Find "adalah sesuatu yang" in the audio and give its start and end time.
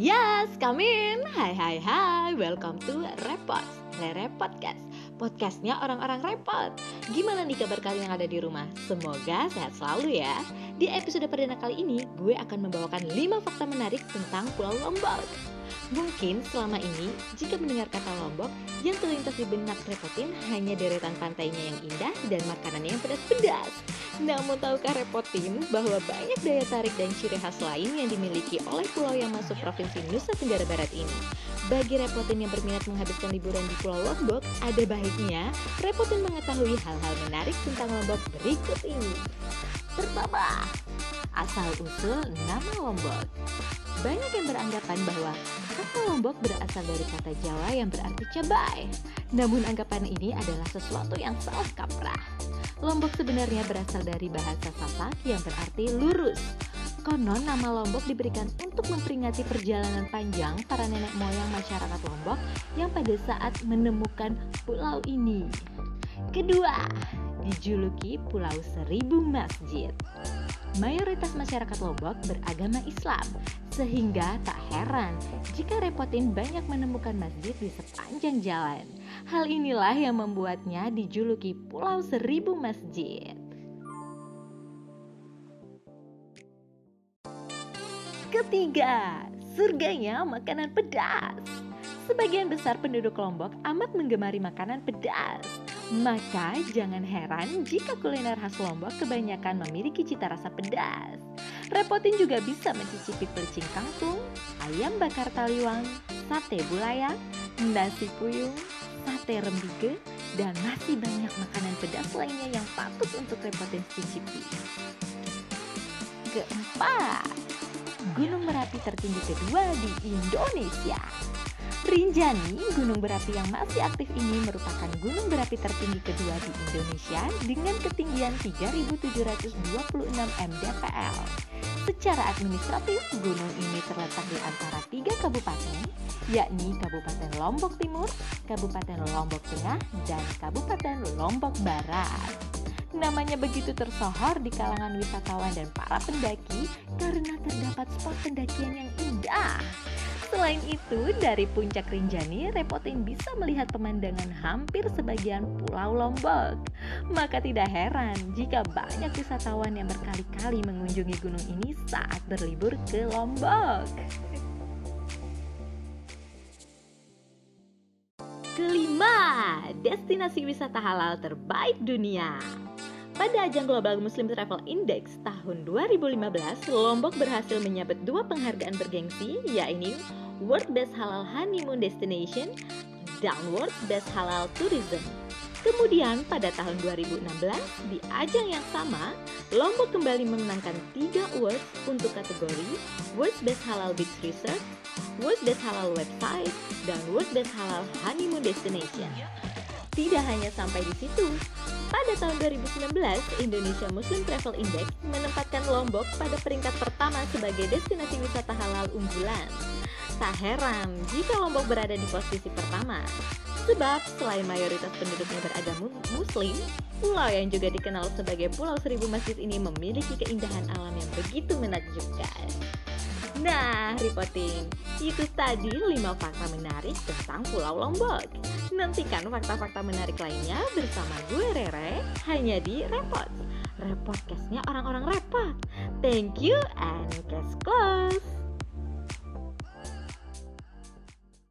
50.36-51.34